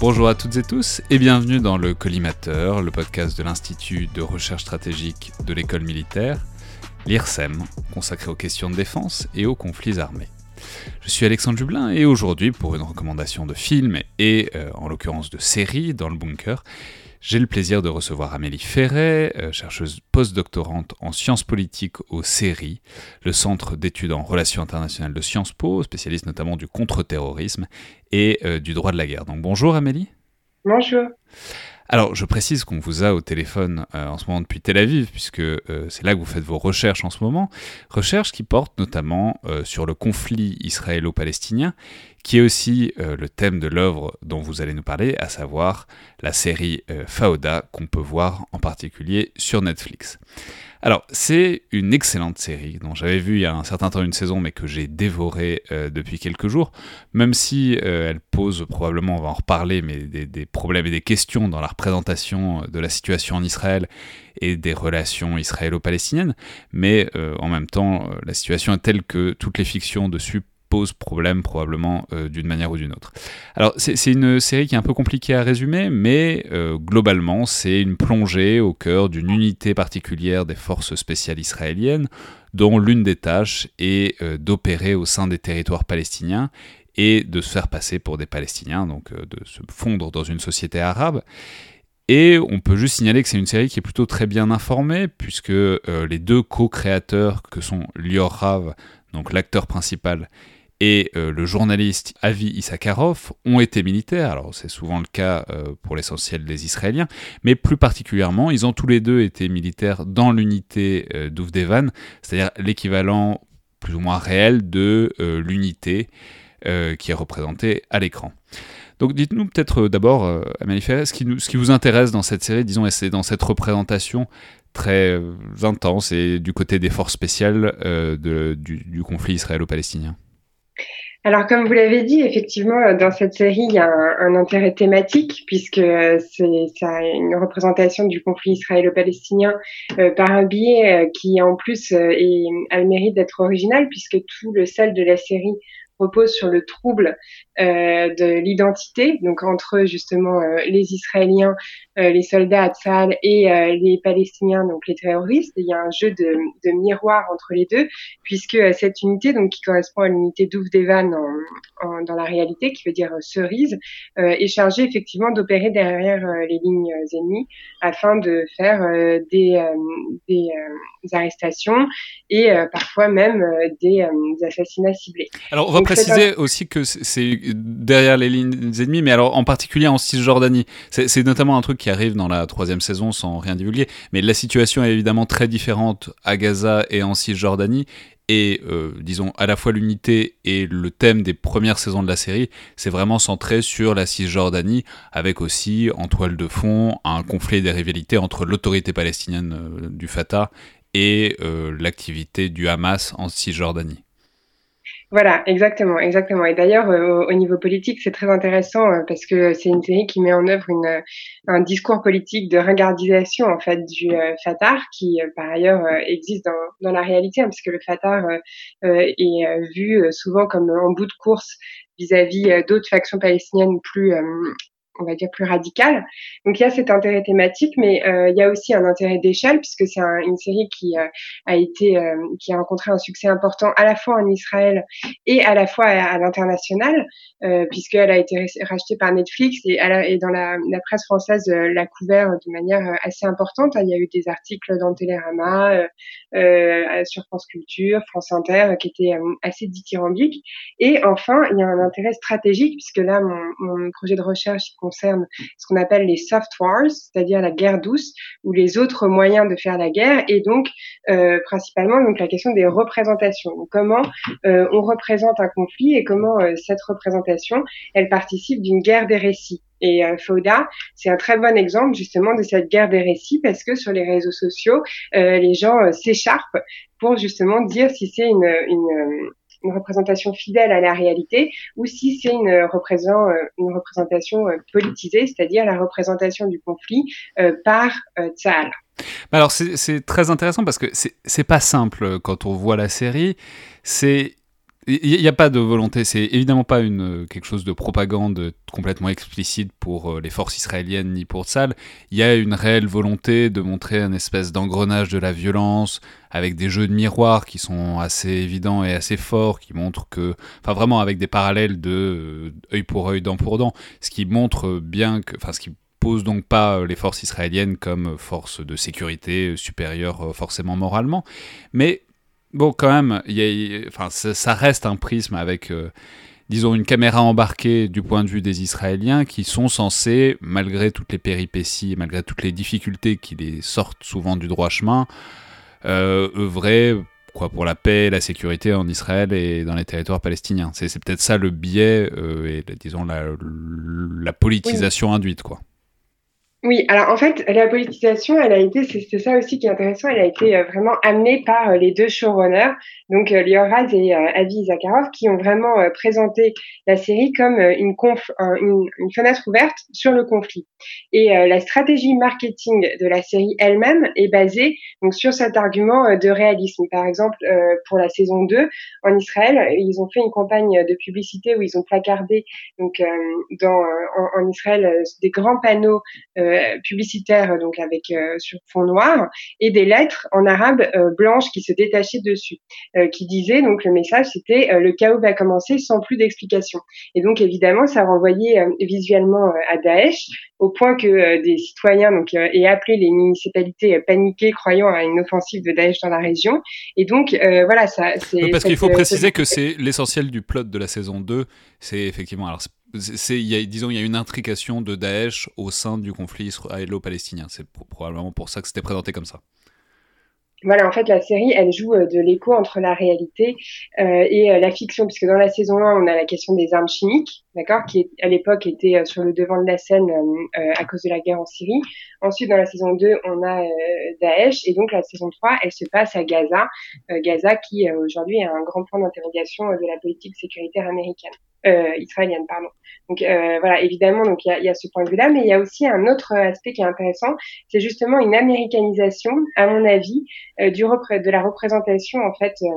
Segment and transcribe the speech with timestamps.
[0.00, 4.22] Bonjour à toutes et tous et bienvenue dans le Collimateur, le podcast de l'Institut de
[4.22, 6.38] recherche stratégique de l'école militaire,
[7.06, 10.28] l'IRSEM, consacré aux questions de défense et aux conflits armés.
[11.00, 15.30] Je suis Alexandre Jublin et aujourd'hui, pour une recommandation de film et euh, en l'occurrence
[15.30, 16.62] de série dans le bunker,
[17.20, 22.80] j'ai le plaisir de recevoir Amélie Ferret, euh, chercheuse postdoctorante en sciences politiques au CERI,
[23.22, 27.66] le Centre d'études en relations internationales de Sciences Po, spécialiste notamment du contre-terrorisme
[28.12, 29.24] et euh, du droit de la guerre.
[29.24, 30.08] Donc bonjour Amélie.
[30.64, 31.08] Bonjour.
[31.90, 35.10] Alors, je précise qu'on vous a au téléphone euh, en ce moment depuis Tel Aviv,
[35.10, 35.42] puisque
[35.88, 37.48] c'est là que vous faites vos recherches en ce moment.
[37.88, 41.72] Recherches qui portent notamment sur le conflit israélo-palestinien
[42.22, 45.86] qui est aussi euh, le thème de l'œuvre dont vous allez nous parler, à savoir
[46.20, 50.18] la série euh, Fauda qu'on peut voir en particulier sur Netflix.
[50.80, 54.12] Alors, c'est une excellente série dont j'avais vu il y a un certain temps une
[54.12, 56.70] saison, mais que j'ai dévorée euh, depuis quelques jours,
[57.12, 61.48] même si elle pose probablement, on va en reparler, mais des, problèmes et des questions
[61.48, 63.88] dans la représentation de la situation en Israël
[64.40, 66.36] et des relations israélo-palestiniennes,
[66.72, 67.10] mais
[67.40, 72.06] en même temps, la situation est telle que toutes les fictions dessus pose problème probablement
[72.12, 73.12] euh, d'une manière ou d'une autre.
[73.54, 77.80] Alors c'est une série qui est un peu compliquée à résumer, mais euh, globalement c'est
[77.80, 82.08] une plongée au cœur d'une unité particulière des forces spéciales israéliennes,
[82.54, 86.50] dont l'une des tâches est euh, d'opérer au sein des territoires palestiniens
[86.96, 90.80] et de se faire passer pour des Palestiniens, donc de se fondre dans une société
[90.80, 91.22] arabe.
[92.08, 95.06] Et on peut juste signaler que c'est une série qui est plutôt très bien informée,
[95.06, 98.74] puisque les deux co-créateurs, que sont Lior Rav,
[99.12, 100.28] donc l'acteur principal,
[100.80, 104.30] et euh, le journaliste Avi Issakarov ont été militaires.
[104.30, 107.08] Alors c'est souvent le cas euh, pour l'essentiel des Israéliens,
[107.42, 111.90] mais plus particulièrement, ils ont tous les deux été militaires dans l'unité euh, d'Ouvdevan,
[112.22, 113.40] c'est-à-dire l'équivalent
[113.80, 116.08] plus ou moins réel de l'unité
[116.64, 118.32] qui est représentée à l'écran.
[118.98, 120.44] Donc dites-nous peut-être d'abord,
[120.80, 123.40] Ferret, ce qui, ce qui vous intéresse dans cette série, disons, et c'est dans cette
[123.40, 124.26] représentation
[124.72, 125.22] très
[125.62, 127.72] intense et du côté des forces spéciales
[128.20, 130.16] du conflit israélo-palestinien.
[131.24, 133.90] Alors, comme vous l'avez dit, effectivement, euh, dans cette série, il y a
[134.20, 139.54] un, intérêt thématique puisque euh, c'est une représentation du conflit israélo-palestinien
[139.98, 144.64] euh, par un biais qui, en plus, a le mérite d'être original puisque tout le
[144.64, 145.54] sel de la série
[145.98, 147.18] repose sur le trouble
[147.58, 151.56] de l'identité, donc entre justement les Israéliens,
[151.98, 155.52] les soldats à et euh, les Palestiniens, donc les terroristes.
[155.56, 156.24] il y a un jeu de,
[156.64, 157.88] de miroir entre les deux,
[158.22, 162.82] puisque cette unité, donc qui correspond à l'unité d'Ouvdevan en, en, dans la réalité, qui
[162.86, 163.78] veut dire cerise,
[164.16, 167.46] est chargée effectivement d'opérer derrière les lignes ennemies
[167.80, 168.80] afin de faire
[169.30, 169.62] des,
[170.28, 170.48] des
[171.12, 171.86] arrestations
[172.30, 173.44] et parfois même
[173.80, 174.06] des,
[174.46, 175.28] assassinats ciblés.
[175.50, 179.88] Alors, on va préciser aussi que c'est derrière les lignes ennemies, mais alors en particulier
[179.88, 180.66] en Cisjordanie.
[180.90, 184.34] C'est notamment un truc qui arrive dans la troisième saison sans rien divulguer, mais la
[184.34, 187.86] situation est évidemment très différente à Gaza et en Cisjordanie.
[188.30, 192.16] Et euh, disons, à la fois l'unité et le thème des premières saisons de la
[192.16, 197.62] série, c'est vraiment centré sur la Cisjordanie, avec aussi en toile de fond un conflit
[197.62, 200.50] des rivalités entre l'autorité palestinienne euh, du Fatah
[200.92, 204.04] et euh, l'activité du Hamas en Cisjordanie.
[205.10, 206.44] Voilà, exactement, exactement.
[206.44, 210.06] Et d'ailleurs, euh, au, niveau politique, c'est très intéressant euh, parce que c'est une série
[210.06, 211.02] qui met en œuvre une,
[211.46, 216.52] un discours politique de ringardisation en fait du euh, Fatah, qui par ailleurs existe dans,
[216.82, 218.22] dans la réalité, hein, parce que le Fatah
[218.82, 221.56] est vu souvent comme en bout de course
[221.98, 224.12] vis-à-vis d'autres factions palestiniennes plus
[224.98, 226.04] on va dire plus radical.
[226.44, 229.18] Donc il y a cet intérêt thématique, mais euh, il y a aussi un intérêt
[229.18, 231.06] d'échelle puisque c'est une série qui euh,
[231.46, 234.84] a été, euh, qui a rencontré un succès important à la fois en Israël
[235.26, 237.06] et à la fois à, l'international,
[237.70, 242.30] puisqu'elle a été rachetée par Netflix et, et dans la, la, presse française l'a couvert
[242.30, 243.76] de manière assez importante.
[243.80, 245.86] Il y a eu des articles dans Télérama,
[247.04, 250.44] sur France Culture, France Inter, qui étaient assez dithyrambiques.
[250.78, 254.72] Et enfin, il y a un intérêt stratégique puisque là, mon, mon projet de recherche
[254.88, 255.26] concerne
[255.58, 258.14] ce qu'on appelle les soft wars, c'est-à-dire la guerre douce
[258.44, 260.68] ou les autres moyens de faire la guerre, et donc
[261.10, 263.52] euh, principalement donc la question des représentations.
[263.70, 264.02] comment
[264.46, 267.64] euh, on représente un conflit et comment euh, cette représentation
[267.94, 269.62] elle participe d'une guerre des récits.
[269.80, 273.62] Et euh, Fauda, c'est un très bon exemple justement de cette guerre des récits parce
[273.62, 274.82] que sur les réseaux sociaux,
[275.12, 276.62] les gens s'écharpent
[276.98, 279.30] pour justement dire si c'est une, une,
[279.62, 282.66] une représentation fidèle à la réalité ou si c'est une, euh,
[283.58, 287.04] une représentation euh, politisée, c'est-à-dire la représentation du conflit
[287.38, 287.92] euh, par
[288.36, 288.70] Tzal.
[289.30, 293.36] Alors c'est très intéressant parce que c'est pas simple quand on voit la série.
[293.84, 294.34] C'est
[294.88, 299.10] il n'y a pas de volonté, c'est évidemment pas une, quelque chose de propagande complètement
[299.10, 301.74] explicite pour euh, les forces israéliennes ni pour Tzal.
[302.10, 306.00] Il y a une réelle volonté de montrer un espèce d'engrenage de la violence
[306.30, 310.34] avec des jeux de miroirs qui sont assez évidents et assez forts, qui montrent que,
[310.64, 314.24] enfin vraiment avec des parallèles de euh, œil pour œil, dent pour dent, ce qui
[314.24, 318.76] montre bien que, enfin ce qui pose donc pas les forces israéliennes comme force de
[318.76, 321.24] sécurité supérieure forcément moralement,
[321.74, 322.04] mais
[322.54, 323.22] Bon, quand même,
[323.88, 325.90] enfin, ça, reste un prisme avec, euh,
[326.48, 331.12] disons, une caméra embarquée du point de vue des Israéliens qui sont censés, malgré toutes
[331.12, 335.06] les péripéties, malgré toutes les difficultés qui les sortent souvent du droit chemin,
[335.84, 336.96] euh, œuvrer
[337.34, 340.70] quoi, pour la paix et la sécurité en Israël et dans les territoires palestiniens.
[340.72, 343.24] C'est peut-être ça le biais euh, et, disons, la,
[344.22, 345.60] la politisation induite, quoi.
[346.64, 350.08] Oui, alors en fait, la politisation, elle a été, c'est ça aussi qui est intéressant,
[350.08, 352.72] elle a été euh, vraiment amenée par euh, les deux showrunners,
[353.10, 356.54] donc euh, Lior Raz et Avi Zakharov, qui ont vraiment présenté
[356.88, 358.28] la série comme une, conf,
[358.60, 360.66] une, fenêtre ouverte sur le conflit.
[361.12, 366.28] Et la stratégie marketing de la série elle-même est basée donc sur cet argument de
[366.28, 366.84] réalisme.
[366.90, 367.36] Par exemple,
[367.88, 368.68] pour la saison 2
[369.04, 372.44] en Israël, ils ont fait une campagne de publicité où ils ont placardé
[372.78, 373.02] donc
[373.60, 373.82] dans
[374.36, 376.02] en, Israël des grands panneaux
[376.84, 379.28] publicitaire donc avec euh, sur fond noir
[379.60, 382.56] et des lettres en arabe euh, blanches qui se détachaient dessus,
[383.12, 386.80] qui disaient donc le message c'était le chaos va commencer sans plus d'explication.
[387.14, 390.26] Et donc évidemment ça renvoyait visuellement à Daesh
[390.58, 395.62] au point que des citoyens donc aient appelé les municipalités paniquées croyant à une offensive
[395.64, 396.60] de Daesh dans la région.
[396.96, 398.14] Et donc voilà ça.
[398.18, 401.44] c'est Parce qu'il faut préciser que c'est l'essentiel du plot de la saison 2,
[401.80, 402.60] c'est effectivement alors
[402.94, 407.46] y a, disons, il y a une intrication de Daesh au sein du conflit israélo-palestinien.
[407.48, 409.40] C'est probablement pour ça que c'était présenté comme ça.
[410.64, 413.54] Voilà, en fait, la série, elle joue euh, de l'écho entre la réalité
[414.00, 416.74] euh, et euh, la fiction, puisque dans la saison 1, on a la question des
[416.74, 420.08] armes chimiques, d'accord, qui à l'époque était sur le devant de la scène
[420.54, 421.80] à cause de la guerre en Syrie.
[422.22, 423.62] Ensuite, dans la saison 2, on a
[424.20, 426.66] Daesh, et donc la saison 3, elle se passe à Gaza,
[427.08, 431.32] Gaza qui aujourd'hui est un grand point d'interrogation de la politique sécuritaire américaine
[431.66, 432.68] euh, israélienne, pardon.
[433.08, 435.40] Donc euh, voilà, évidemment, donc il y a, y a, ce point de vue-là, mais
[435.40, 437.34] il y a aussi un autre aspect qui est intéressant,
[437.68, 440.24] c'est justement une américanisation, à mon avis,
[440.60, 442.68] euh, du de la représentation en fait euh,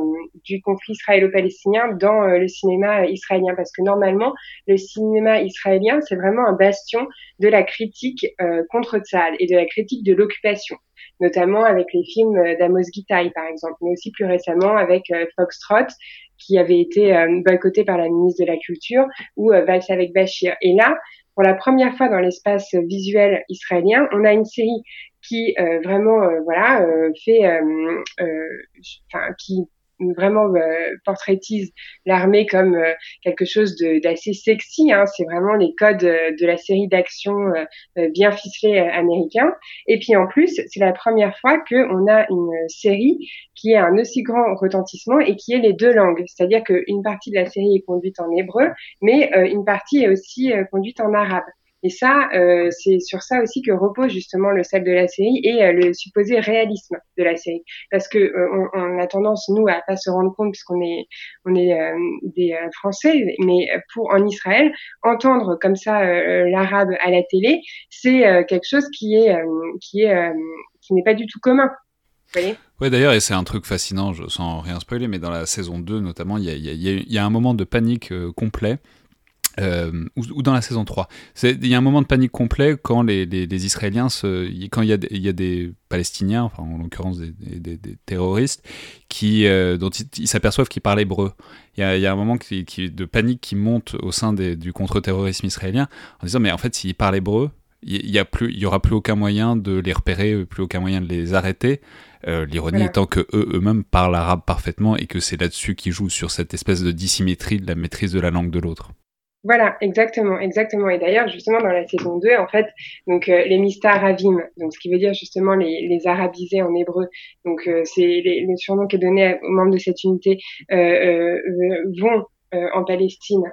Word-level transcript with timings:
du 0.45 0.61
conflit 0.61 0.93
israélo-palestinien 0.93 1.93
dans 1.99 2.23
euh, 2.23 2.37
le 2.37 2.47
cinéma 2.47 3.05
israélien, 3.07 3.55
parce 3.55 3.71
que 3.71 3.81
normalement, 3.81 4.33
le 4.67 4.77
cinéma 4.77 5.41
israélien, 5.41 5.99
c'est 6.01 6.15
vraiment 6.15 6.47
un 6.47 6.53
bastion 6.53 7.07
de 7.39 7.47
la 7.47 7.63
critique 7.63 8.25
contre 8.69 8.99
Tzal 8.99 9.35
et 9.39 9.47
de 9.47 9.55
la 9.55 9.65
critique 9.65 10.03
de 10.03 10.13
l'occupation 10.13 10.77
notamment 11.19 11.63
avec 11.63 11.87
les 11.93 12.03
films 12.03 12.55
d'Amos 12.57 12.81
Gitaï, 12.91 13.29
par 13.31 13.45
exemple, 13.45 13.75
mais 13.81 13.91
aussi 13.91 14.11
plus 14.11 14.25
récemment 14.25 14.75
avec 14.75 15.03
Foxtrot, 15.35 15.85
qui 16.45 16.57
avait 16.57 16.79
été 16.79 17.15
euh, 17.15 17.41
boycotté 17.45 17.83
par 17.83 17.97
la 17.97 18.09
ministre 18.09 18.43
de 18.43 18.47
la 18.47 18.57
Culture, 18.57 19.05
ou 19.37 19.51
euh, 19.51 19.63
Valse 19.65 19.89
avec 19.89 20.13
Bachir. 20.13 20.55
Et 20.61 20.73
là, 20.73 20.97
pour 21.35 21.43
la 21.43 21.53
première 21.53 21.95
fois 21.95 22.09
dans 22.09 22.19
l'espace 22.19 22.73
visuel 22.73 23.43
israélien, 23.49 24.07
on 24.11 24.25
a 24.25 24.33
une 24.33 24.45
série 24.45 24.83
qui 25.27 25.55
euh, 25.59 25.79
vraiment 25.83 26.19
voilà 26.43 26.85
fait 27.23 27.41
enfin 29.13 29.33
qui 29.37 29.67
vraiment 30.15 30.53
euh, 30.55 30.95
portraitise 31.05 31.71
l'armée 32.05 32.45
comme 32.45 32.75
euh, 32.75 32.93
quelque 33.23 33.45
chose 33.45 33.75
d'assez 34.03 34.33
sexy. 34.33 34.91
Hein. 34.91 35.05
C'est 35.05 35.23
vraiment 35.25 35.53
les 35.53 35.73
codes 35.77 36.03
euh, 36.03 36.31
de 36.39 36.45
la 36.45 36.57
série 36.57 36.87
d'action 36.87 37.33
bien 38.13 38.31
ficelés 38.31 38.79
américains. 38.79 39.53
Et 39.87 39.99
puis 39.99 40.15
en 40.15 40.27
plus, 40.27 40.61
c'est 40.67 40.79
la 40.79 40.93
première 40.93 41.37
fois 41.39 41.59
qu'on 41.69 42.07
a 42.07 42.25
une 42.29 42.69
série 42.69 43.17
qui 43.55 43.75
a 43.75 43.85
un 43.85 43.97
aussi 43.97 44.23
grand 44.23 44.55
retentissement 44.55 45.19
et 45.19 45.35
qui 45.35 45.53
est 45.53 45.59
les 45.59 45.73
deux 45.73 45.93
langues. 45.93 46.23
C'est-à-dire 46.27 46.63
qu'une 46.63 47.03
partie 47.03 47.31
de 47.31 47.35
la 47.35 47.45
série 47.45 47.75
est 47.77 47.85
conduite 47.85 48.19
en 48.19 48.31
hébreu, 48.31 48.69
mais 49.01 49.31
une 49.49 49.65
partie 49.65 50.03
est 50.03 50.09
aussi 50.09 50.51
conduite 50.71 50.99
en 50.99 51.13
arabe. 51.13 51.43
Et 51.83 51.89
ça, 51.89 52.29
euh, 52.35 52.69
c'est 52.69 52.99
sur 52.99 53.23
ça 53.23 53.41
aussi 53.41 53.61
que 53.61 53.71
repose 53.71 54.11
justement 54.11 54.51
le 54.51 54.63
sel 54.63 54.83
de 54.83 54.91
la 54.91 55.07
série 55.07 55.41
et 55.43 55.63
euh, 55.63 55.71
le 55.71 55.93
supposé 55.93 56.39
réalisme 56.39 56.97
de 57.17 57.23
la 57.23 57.35
série, 57.35 57.63
parce 57.89 58.07
que 58.07 58.19
euh, 58.19 58.69
on, 58.73 58.99
a 58.99 59.07
tendance 59.07 59.49
nous 59.49 59.67
à 59.67 59.81
pas 59.87 59.95
se 59.95 60.11
rendre 60.11 60.33
compte 60.35 60.51
puisqu'on 60.51 60.79
est 60.81 61.07
des 62.35 62.55
Français, 62.73 63.35
mais 63.39 63.67
pour 63.93 64.13
en 64.13 64.25
Israël 64.27 64.71
entendre 65.01 65.57
comme 65.59 65.75
ça 65.75 66.03
l'arabe 66.45 66.89
à 67.01 67.09
la 67.09 67.23
télé, 67.23 67.61
c'est 67.89 68.45
quelque 68.47 68.67
chose 68.67 68.87
qui 68.97 69.15
est 69.15 69.35
qui 69.81 70.01
est 70.01 70.31
qui 70.81 70.93
n'est 70.93 71.03
pas 71.03 71.13
du 71.13 71.25
tout 71.25 71.39
commun. 71.41 71.69
Oui, 72.35 72.89
d'ailleurs, 72.89 73.13
et 73.13 73.19
c'est 73.19 73.33
un 73.33 73.43
truc 73.43 73.65
fascinant, 73.65 74.13
sans 74.29 74.59
rien 74.59 74.79
spoiler, 74.79 75.07
mais 75.07 75.19
dans 75.19 75.31
la 75.31 75.45
saison 75.45 75.79
2 75.79 75.99
notamment, 75.99 76.37
il 76.37 76.45
y, 76.45 76.49
a, 76.49 76.53
y 76.55 77.17
a, 77.17 77.25
un 77.25 77.29
moment 77.29 77.53
de 77.53 77.63
panique 77.63 78.13
complet 78.35 78.79
euh, 79.59 80.05
ou, 80.15 80.41
dans 80.41 80.53
la 80.53 80.61
saison 80.61 80.85
3. 80.85 81.07
Il 81.43 81.67
y 81.67 81.75
a 81.75 81.77
un 81.77 81.81
moment 81.81 82.01
de 82.01 82.07
panique 82.07 82.31
complet 82.31 82.77
quand 82.81 83.03
les, 83.03 83.25
les, 83.25 83.65
Israéliens, 83.65 84.09
se, 84.09 84.47
quand 84.69 84.81
il 84.81 84.89
y, 84.89 84.93
a, 84.93 84.97
il 85.09 85.21
y, 85.21 85.27
a, 85.27 85.33
des 85.33 85.73
Palestiniens, 85.89 86.43
enfin 86.43 86.63
en 86.63 86.77
l'occurrence 86.77 87.17
des, 87.17 87.31
des, 87.31 87.77
des, 87.77 87.97
terroristes, 88.05 88.63
qui, 89.09 89.45
euh, 89.45 89.77
dont 89.77 89.89
ils 89.89 90.27
s'aperçoivent 90.27 90.69
qu'ils 90.69 90.81
parlent 90.81 91.01
hébreu. 91.01 91.33
Il 91.77 91.81
y, 91.81 91.83
a, 91.83 91.97
il 91.97 92.01
y, 92.01 92.05
a, 92.05 92.11
un 92.11 92.15
moment 92.15 92.37
qui, 92.37 92.65
qui, 92.65 92.89
de 92.89 93.05
panique 93.05 93.41
qui 93.41 93.55
monte 93.55 93.95
au 94.01 94.11
sein 94.11 94.33
du 94.33 94.73
contre-terrorisme 94.73 95.45
israélien 95.45 95.87
en 96.21 96.25
disant 96.25 96.39
mais 96.39 96.51
en 96.51 96.57
fait 96.57 96.73
s'ils 96.75 96.95
parlent 96.95 97.15
hébreu, 97.15 97.51
il 97.83 98.11
y, 98.11 98.19
a 98.19 98.25
plus, 98.25 98.51
il 98.51 98.59
y 98.59 98.65
aura 98.67 98.79
plus 98.79 98.93
aucun 98.93 99.15
moyen 99.15 99.55
de 99.55 99.79
les 99.79 99.91
repérer, 99.91 100.45
plus 100.45 100.61
aucun 100.61 100.79
moyen 100.79 101.01
de 101.01 101.07
les 101.07 101.33
arrêter. 101.33 101.81
Euh, 102.27 102.45
l'ironie 102.45 102.83
étant 102.83 103.07
que 103.07 103.21
eux 103.33 103.49
eux-mêmes 103.53 103.83
parlent 103.83 104.15
arabe 104.15 104.41
parfaitement 104.45 104.95
et 104.95 105.07
que 105.07 105.19
c'est 105.19 105.41
là-dessus 105.41 105.73
qu'ils 105.73 105.91
jouent 105.91 106.09
sur 106.09 106.29
cette 106.29 106.53
espèce 106.53 106.83
de 106.83 106.91
dissymétrie 106.91 107.59
de 107.59 107.65
la 107.65 107.73
maîtrise 107.73 108.11
de 108.11 108.19
la 108.19 108.29
langue 108.29 108.51
de 108.51 108.59
l'autre. 108.59 108.91
Voilà, 109.43 109.75
exactement, 109.81 110.39
exactement. 110.39 110.89
Et 110.89 110.99
d'ailleurs, 110.99 111.27
justement, 111.27 111.59
dans 111.59 111.69
la 111.69 111.87
saison 111.87 112.19
2, 112.19 112.35
en 112.37 112.47
fait, 112.47 112.67
donc 113.07 113.27
euh, 113.27 113.43
les 113.45 113.57
Mista 113.57 113.91
Ravim, 113.93 114.39
donc 114.57 114.71
ce 114.71 114.79
qui 114.79 114.91
veut 114.91 114.99
dire 114.99 115.13
justement 115.15 115.55
les, 115.55 115.87
les 115.87 116.05
arabisés 116.05 116.61
en 116.61 116.75
hébreu, 116.75 117.07
donc 117.43 117.67
euh, 117.67 117.81
c'est 117.85 118.21
le 118.23 118.55
surnom 118.57 118.85
qui 118.85 118.97
est 118.97 118.99
donné 118.99 119.39
aux 119.41 119.49
membres 119.49 119.73
de 119.73 119.79
cette 119.79 120.03
unité, 120.03 120.37
euh, 120.71 120.77
euh 120.77 121.93
vont 121.99 122.25
en 122.73 122.83
Palestine 122.83 123.43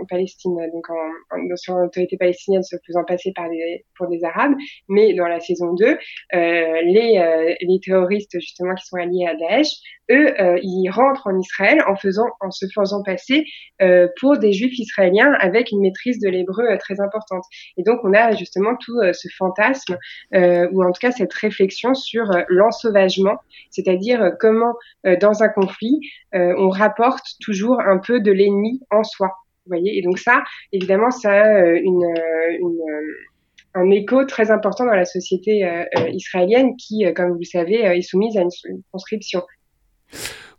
en 0.00 0.04
Palestine, 0.04 0.56
donc 0.72 0.88
en, 0.90 1.56
sur 1.56 1.74
l'autorité 1.74 2.16
palestinienne 2.16 2.62
se 2.62 2.76
faisant 2.86 3.04
passer 3.04 3.32
par 3.34 3.48
des, 3.50 3.84
pour 3.96 4.08
des 4.08 4.22
Arabes. 4.24 4.54
Mais 4.88 5.14
dans 5.14 5.28
la 5.28 5.40
saison 5.40 5.74
2, 5.74 5.86
euh, 5.86 5.96
les, 6.32 7.18
euh, 7.18 7.54
les 7.60 7.80
terroristes 7.80 8.38
justement 8.38 8.74
qui 8.74 8.86
sont 8.86 8.96
alliés 8.96 9.26
à 9.26 9.34
Daesh, 9.34 9.68
eux, 10.10 10.40
euh, 10.40 10.58
ils 10.62 10.88
rentrent 10.90 11.26
en 11.26 11.38
Israël 11.38 11.82
en 11.86 11.96
faisant, 11.96 12.28
en 12.40 12.50
se 12.50 12.66
faisant 12.74 13.02
passer 13.02 13.44
euh, 13.82 14.08
pour 14.20 14.38
des 14.38 14.52
Juifs 14.52 14.78
israéliens 14.78 15.32
avec 15.40 15.72
une 15.72 15.80
maîtrise 15.80 16.20
de 16.20 16.28
l'hébreu 16.28 16.64
euh, 16.64 16.76
très 16.76 17.00
importante. 17.00 17.44
Et 17.76 17.82
donc, 17.82 18.00
on 18.04 18.12
a 18.14 18.34
justement 18.34 18.76
tout 18.76 19.00
ce 19.12 19.28
fantasme, 19.36 19.98
ou 20.32 20.82
en 20.82 20.92
tout 20.92 21.00
cas 21.00 21.10
cette 21.10 21.32
réflexion 21.32 21.94
sur 21.94 22.24
l'ensauvagement, 22.48 23.36
c'est-à-dire 23.70 24.32
comment, 24.40 24.74
dans 25.20 25.42
un 25.42 25.48
conflit, 25.48 26.00
on 26.32 26.68
rapporte 26.68 27.24
toujours 27.40 27.80
un 27.80 27.98
peu 27.98 28.20
de 28.20 28.32
l'ennemi 28.32 28.80
en 28.90 29.04
soi. 29.04 29.30
Voyez 29.66 29.98
Et 29.98 30.02
donc 30.02 30.18
ça, 30.18 30.42
évidemment, 30.72 31.10
ça 31.10 31.30
a 31.32 31.68
une, 31.70 32.04
une 32.60 32.80
un 33.78 33.90
écho 33.90 34.24
très 34.24 34.50
important 34.50 34.86
dans 34.86 34.94
la 34.94 35.04
société 35.04 35.68
israélienne 36.10 36.76
qui, 36.76 37.04
comme 37.14 37.32
vous 37.32 37.40
le 37.40 37.44
savez, 37.44 37.74
est 37.74 38.00
soumise 38.00 38.34
à 38.38 38.40
une 38.40 38.82
conscription. 38.90 39.42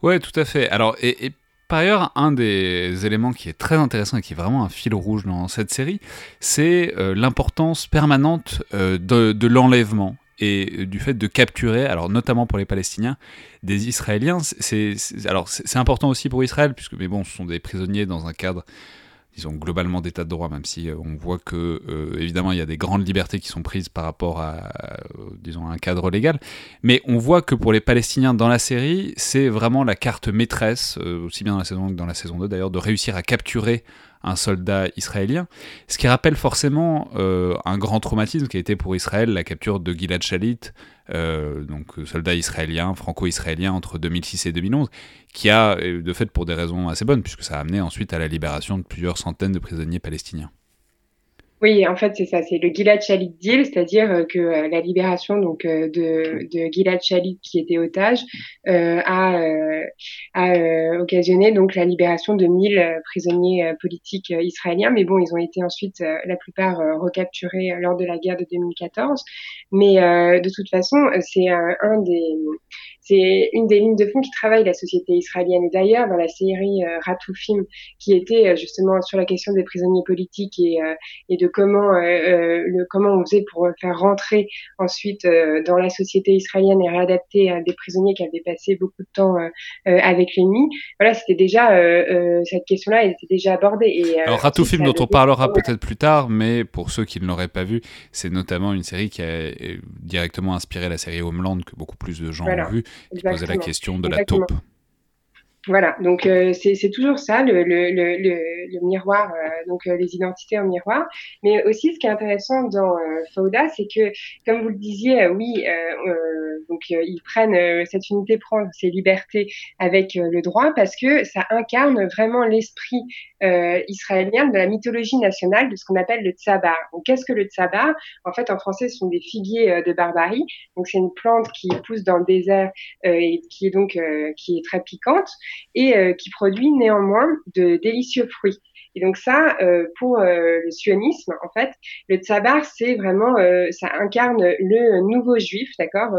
Ouais, 0.03 0.19
tout 0.19 0.39
à 0.39 0.45
fait. 0.45 0.69
Alors, 0.69 0.95
et, 1.01 1.31
par 1.67 1.79
ailleurs, 1.79 2.11
un 2.15 2.31
des 2.31 3.05
éléments 3.05 3.33
qui 3.33 3.49
est 3.49 3.57
très 3.57 3.75
intéressant 3.75 4.17
et 4.17 4.21
qui 4.21 4.33
est 4.33 4.35
vraiment 4.37 4.63
un 4.63 4.69
fil 4.69 4.93
rouge 4.93 5.25
dans 5.25 5.49
cette 5.49 5.69
série, 5.69 5.99
c'est 6.39 6.93
euh, 6.97 7.13
l'importance 7.13 7.87
permanente 7.87 8.63
euh, 8.73 8.97
de, 8.97 9.47
l'enlèvement 9.47 10.15
et 10.39 10.86
du 10.86 11.00
fait 11.00 11.15
de 11.15 11.27
capturer, 11.27 11.86
alors 11.86 12.10
notamment 12.10 12.46
pour 12.46 12.58
les 12.58 12.65
Palestiniens, 12.65 13.17
des 13.63 13.88
Israéliens. 13.88 14.39
C'est, 14.41 14.96
alors 15.25 15.50
c'est 15.50 15.77
important 15.77 16.10
aussi 16.10 16.29
pour 16.29 16.44
Israël, 16.44 16.74
puisque 16.74 16.94
mais 16.94 17.08
bon, 17.08 17.24
ce 17.24 17.36
sont 17.36 17.46
des 17.46 17.60
prisonniers 17.60 18.06
dans 18.06 18.27
un 18.27 18.34
cadre 18.34 18.63
disons, 19.38 19.51
globalement 19.51 20.01
d'état 20.01 20.24
de 20.24 20.29
droit, 20.29 20.50
même 20.50 20.65
si 20.65 20.89
euh, 20.89 20.96
on 20.98 21.15
voit 21.15 21.38
que, 21.38 21.82
euh, 21.88 22.20
évidemment, 22.20 22.51
il 22.51 22.58
y 22.58 22.62
a 22.62 22.65
des 22.65 22.77
grandes 22.77 23.06
libertés 23.06 23.39
qui 23.39 23.50
sont 23.50 23.62
prises 23.62 23.88
par 23.88 24.03
rapport 24.03 24.41
à, 24.41 24.72
disons, 25.44 25.70
un 25.70 25.77
cadre 25.77 26.10
légal. 26.10 26.39
Mais 26.82 27.01
on 27.06 27.20
voit 27.20 27.44
que 27.44 27.53
pour 27.53 27.72
les 27.72 27.79
Palestiniens 27.79 28.34
dans 28.34 28.48
la 28.48 28.58
série, 28.58 29.13
c'est 29.15 29.48
vraiment 29.48 29.84
la 29.84 29.96
carte 29.96 30.27
maîtresse, 30.27 30.98
euh, 31.00 31.24
aussi 31.24 31.44
bien 31.44 31.53
dans 31.53 31.60
la 31.60 31.65
saison 31.65 31.86
1 31.86 31.89
que 31.89 31.94
dans 31.94 32.08
la 32.08 32.15
saison 32.15 32.39
2 32.39 32.48
d'ailleurs, 32.48 32.72
de 32.72 32.79
réussir 32.79 33.15
à 33.15 33.22
capturer 33.22 33.84
un 34.24 34.36
soldat 34.36 34.88
israélien, 34.97 35.47
ce 35.88 35.97
qui 35.97 36.07
rappelle 36.07 36.36
forcément 36.36 37.09
un 37.13 37.77
grand 37.77 38.00
traumatisme 38.00 38.47
qui 38.47 38.57
a 38.57 38.59
été 38.59 38.75
pour 38.75 38.95
Israël 38.95 39.29
la 39.29 39.43
capture 39.43 39.79
de 39.79 39.93
Gilad 39.93 40.24
Shalit, 40.24 40.59
euh, 41.13 41.63
donc 41.63 41.93
soldat 42.05 42.36
israélien, 42.36 42.93
franco-israélien 42.95 43.71
entre 43.71 43.97
2006 43.97 44.47
et 44.47 44.51
2011, 44.51 44.89
qui 45.33 45.50
a, 45.50 45.75
de 45.75 46.13
fait 46.13 46.25
pour 46.27 46.45
des 46.45 46.53
raisons 46.53 46.89
assez 46.89 47.05
bonnes, 47.05 47.24
puisque 47.24 47.43
ça 47.43 47.57
a 47.57 47.59
amené 47.59 47.79
ensuite 47.81 48.13
à 48.13 48.19
la 48.19 48.27
libération 48.27 48.77
de 48.77 48.83
plusieurs 48.83 49.17
centaines 49.17 49.53
de 49.53 49.59
prisonniers 49.59 50.00
palestiniens. 50.00 50.51
Oui, 51.59 51.87
en 51.87 51.95
fait, 51.95 52.15
c'est 52.15 52.27
ça, 52.27 52.43
c'est 52.43 52.59
le 52.59 52.69
Gilad 52.69 53.01
Shalit 53.01 53.29
deal, 53.39 53.65
c'est-à-dire 53.65 54.11
euh, 54.11 54.25
que 54.25 54.37
euh, 54.37 54.67
la 54.67 54.79
libération 54.79 55.37
donc 55.39 55.65
euh, 55.65 55.89
de, 55.89 56.47
de 56.51 56.71
Gilad 56.71 57.01
Shalit 57.01 57.39
qui 57.41 57.57
était 57.57 57.79
otage 57.79 58.19
a, 58.67 59.39
a 60.35 60.99
occasionné 60.99 61.51
donc 61.51 61.73
la 61.73 61.85
libération 61.85 62.35
de 62.35 62.45
1000 62.45 63.01
prisonniers 63.05 63.73
politiques 63.81 64.29
israéliens, 64.29 64.91
mais 64.91 65.03
bon, 65.03 65.17
ils 65.17 65.33
ont 65.33 65.37
été 65.37 65.63
ensuite 65.63 65.99
la 65.99 66.35
plupart 66.35 66.77
recapturés 66.99 67.73
lors 67.79 67.95
de 67.95 68.05
la 68.05 68.17
guerre 68.17 68.37
de 68.37 68.45
2014. 68.51 69.23
Mais 69.71 69.95
de 69.95 70.49
toute 70.53 70.69
façon, 70.69 70.97
c'est 71.21 71.47
un 71.47 72.01
des 72.01 72.35
c'est 73.07 73.49
une 73.53 73.67
des 73.67 73.79
lignes 73.79 73.95
de 73.95 74.05
fond 74.07 74.19
qui 74.19 74.31
travaille 74.31 74.63
la 74.63 74.73
société 74.73 75.13
israélienne. 75.13 75.63
Et 75.63 75.69
d'ailleurs, 75.69 76.07
dans 76.07 76.15
la 76.15 76.27
série 76.27 76.83
euh, 76.83 76.99
Ratoufim, 77.05 77.63
qui 77.99 78.13
était 78.13 78.49
euh, 78.49 78.55
justement 78.55 79.01
sur 79.01 79.17
la 79.17 79.25
question 79.25 79.53
des 79.53 79.63
prisonniers 79.63 80.03
politiques 80.05 80.59
et, 80.59 80.81
euh, 80.81 80.93
et 81.29 81.37
de 81.37 81.47
comment, 81.47 81.93
euh, 81.93 82.63
le, 82.65 82.85
comment 82.89 83.13
on 83.13 83.25
faisait 83.25 83.45
pour 83.51 83.67
faire 83.79 83.97
rentrer 83.97 84.47
ensuite 84.77 85.25
dans 85.65 85.77
la 85.77 85.89
société 85.89 86.31
israélienne 86.31 86.81
et 86.81 86.89
réadapter 86.89 87.61
des 87.65 87.73
prisonniers 87.73 88.13
qui 88.13 88.23
avaient 88.23 88.41
passé 88.45 88.77
beaucoup 88.79 89.01
de 89.01 89.07
temps 89.13 89.35
avec 89.85 90.29
l'ennemi. 90.35 90.69
Voilà, 90.99 91.13
c'était 91.13 91.35
déjà 91.35 91.69
cette 92.45 92.65
question-là, 92.65 93.03
elle 93.03 93.11
était 93.11 93.27
déjà 93.29 93.53
abordée. 93.53 93.87
Et, 93.87 94.21
Alors 94.21 94.39
Ratoufim, 94.39 94.83
dont 94.83 94.93
on 94.99 95.07
parlera 95.07 95.51
peut-être 95.51 95.79
plus 95.79 95.95
tard, 95.95 96.29
mais 96.29 96.63
pour 96.63 96.91
ceux 96.91 97.05
qui 97.05 97.19
ne 97.19 97.25
l'auraient 97.25 97.47
pas 97.47 97.63
vu, 97.63 97.81
c'est 98.11 98.31
notamment 98.31 98.73
une 98.73 98.83
série 98.83 99.09
qui 99.09 99.21
a 99.21 99.51
directement 100.01 100.55
inspiré 100.55 100.89
la 100.89 100.97
série 100.97 101.21
Homeland 101.21 101.59
que 101.59 101.75
beaucoup 101.75 101.97
plus 101.97 102.21
de 102.21 102.31
gens 102.31 102.45
ont 102.45 102.69
vu 102.69 102.83
qui 103.15 103.21
posait 103.21 103.45
la 103.45 103.57
question 103.57 103.99
de 103.99 104.09
la 104.09 104.25
taupe. 104.25 104.51
Voilà, 105.67 105.97
donc 106.01 106.25
euh, 106.25 106.53
c'est 106.53 106.89
toujours 106.91 107.19
ça, 107.19 107.43
le, 107.43 107.63
le, 107.63 107.91
le, 107.91 108.73
le 108.73 108.87
miroir, 108.87 109.33
euh, 109.33 109.46
donc 109.67 109.88
euh, 109.88 109.97
les 109.97 110.15
identités 110.15 110.57
en 110.57 110.65
miroir. 110.65 111.07
Mais 111.43 111.63
aussi, 111.65 111.93
ce 111.93 112.00
qui 112.00 112.07
est 112.07 112.09
intéressant 112.09 112.63
dans 112.63 112.95
Fauda, 113.33 113.67
c'est 113.69 113.88
que, 113.93 114.12
comme 114.45 114.63
vous 114.63 114.69
le 114.69 114.75
disiez, 114.75 115.27
oui, 115.27 115.65
donc 116.69 116.89
ils 116.89 117.21
prennent 117.24 117.86
cette 117.86 118.09
unité 118.09 118.38
prend 118.38 118.65
ses 118.71 118.89
libertés 118.89 119.47
avec 119.79 120.12
le 120.15 120.41
droit 120.41 120.74
parce 120.75 120.95
que 120.95 121.24
ça 121.24 121.45
incarne 121.50 122.07
vraiment 122.07 122.45
l'esprit 122.45 123.01
israélien 123.41 124.47
de 124.47 124.57
la 124.57 124.67
mythologie 124.67 125.17
nationale 125.17 125.69
de 125.69 125.75
ce 125.75 125.86
qu'on 125.86 125.95
appelle 125.95 126.24
le 126.24 126.31
tsabar. 126.31 126.77
Donc, 126.93 127.03
qu'est-ce 127.05 127.25
que 127.25 127.33
le 127.33 127.45
tsabar 127.45 127.93
En 128.25 128.33
fait, 128.33 128.50
en 128.50 128.57
français, 128.57 128.89
ce 128.89 128.97
sont 128.97 129.09
des 129.09 129.21
figuiers 129.21 129.81
de 129.86 129.93
barbarie. 129.93 130.45
Donc, 130.75 130.88
c'est 130.88 130.97
une 130.97 131.13
plante 131.13 131.51
qui 131.51 131.69
pousse 131.86 132.03
dans 132.03 132.17
le 132.17 132.25
désert 132.25 132.71
et 133.03 133.41
qui 133.50 133.67
est 133.67 133.71
donc 133.71 133.97
qui 134.38 134.57
est 134.57 134.65
très 134.65 134.81
piquante 134.81 135.29
et 135.75 135.95
euh, 135.95 136.13
qui 136.13 136.29
produit 136.29 136.71
néanmoins 136.71 137.27
de 137.55 137.77
délicieux 137.77 138.27
fruits. 138.27 138.59
Et 138.96 139.01
donc 139.01 139.17
ça, 139.17 139.56
euh, 139.62 139.88
pour 140.00 140.20
euh, 140.20 140.60
le 140.63 140.72
sionisme, 140.72 141.34
en 141.44 141.50
fait, 141.50 141.72
le 142.10 142.17
tsabar, 142.17 142.65
c'est 142.65 142.96
vraiment, 142.96 143.38
euh, 143.38 143.67
ça 143.72 143.89
incarne 144.00 144.44
le 144.60 145.01
nouveau 145.01 145.38
juif, 145.38 145.70
d'accord, 145.77 146.12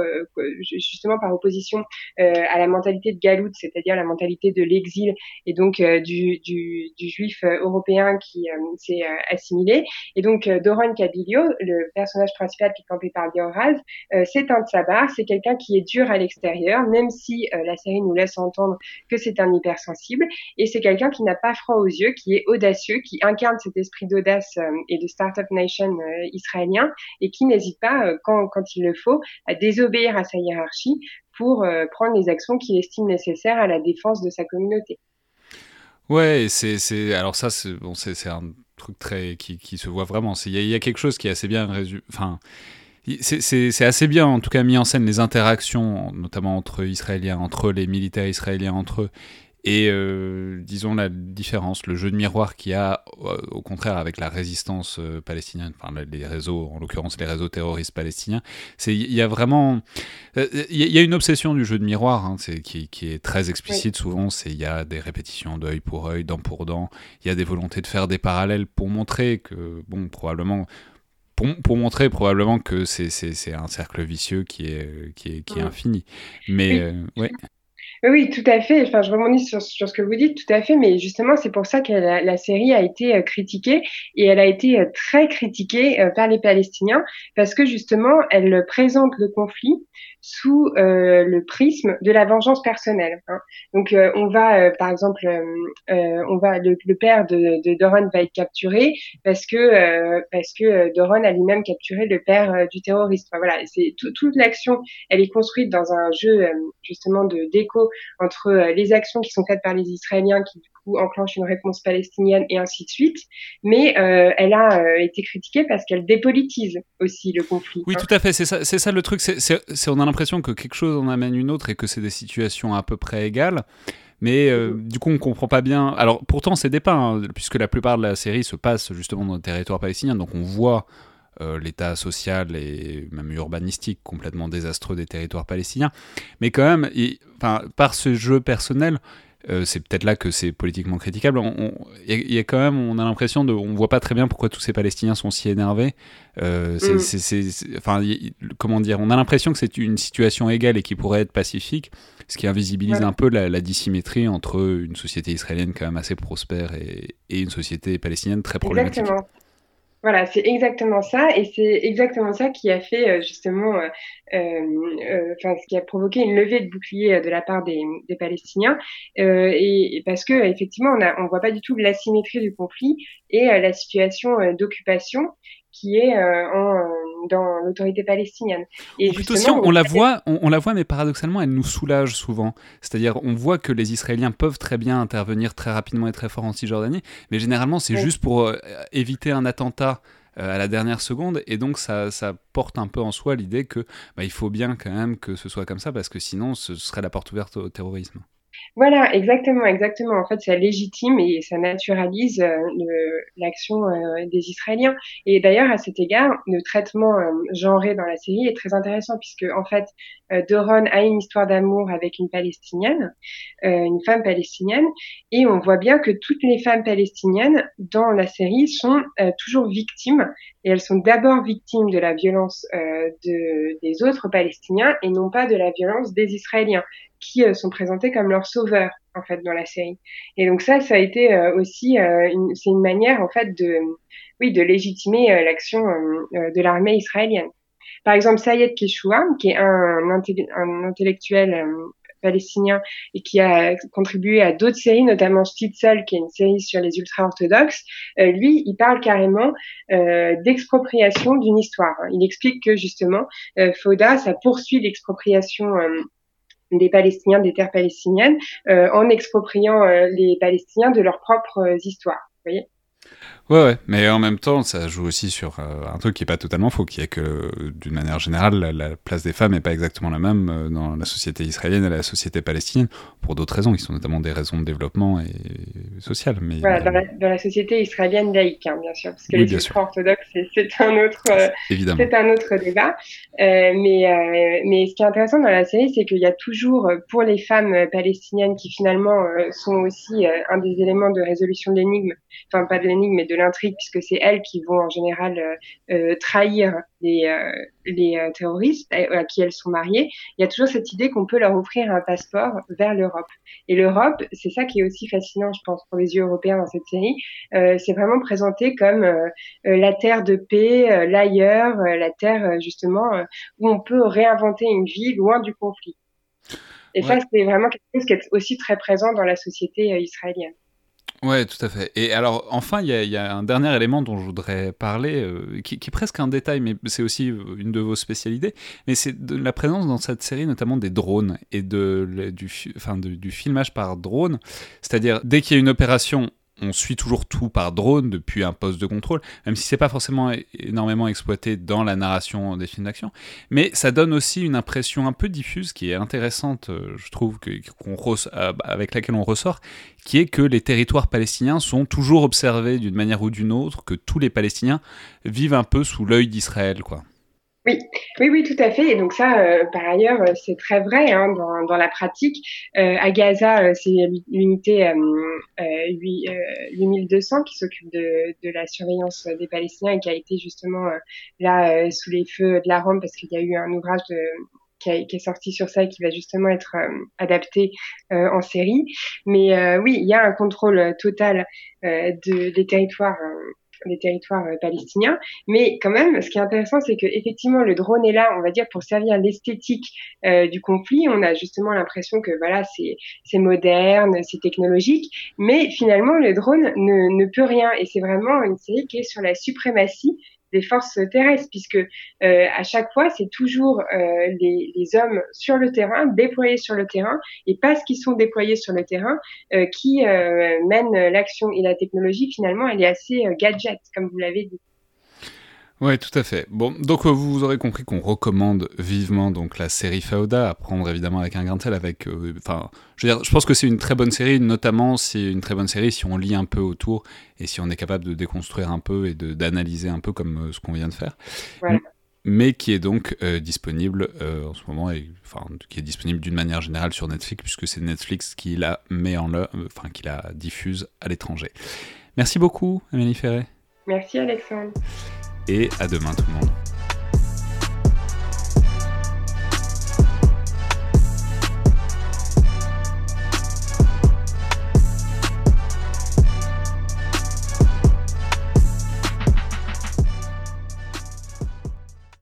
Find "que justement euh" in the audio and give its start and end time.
252.62-253.72